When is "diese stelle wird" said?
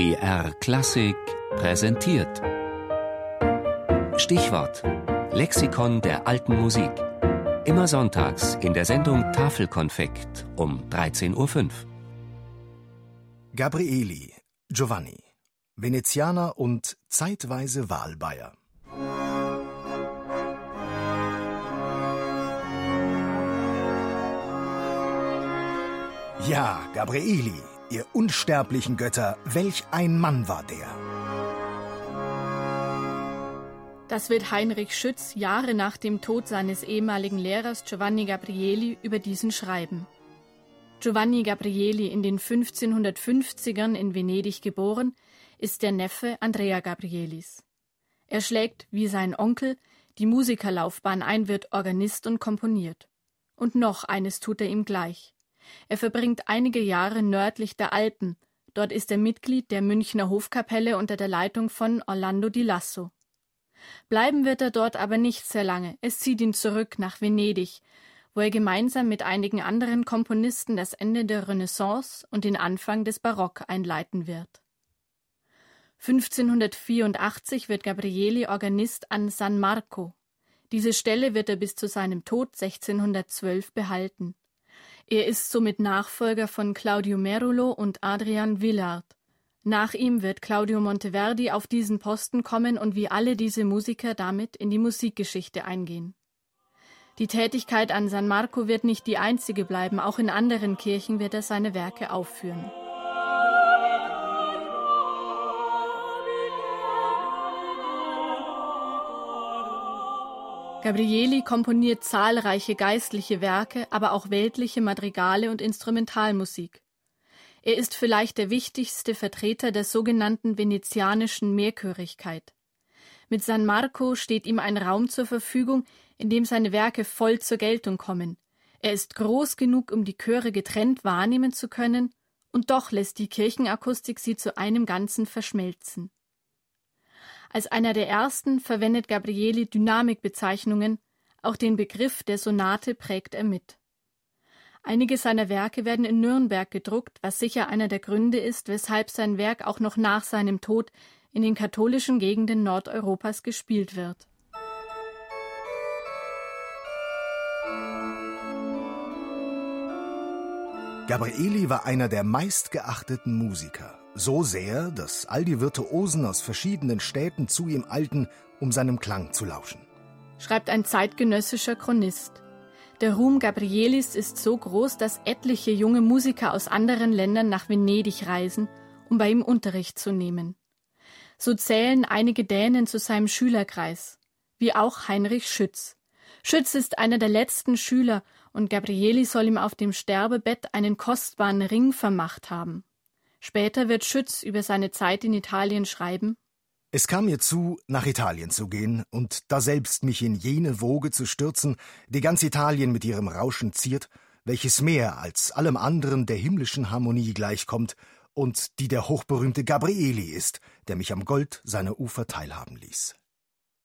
80.72-81.48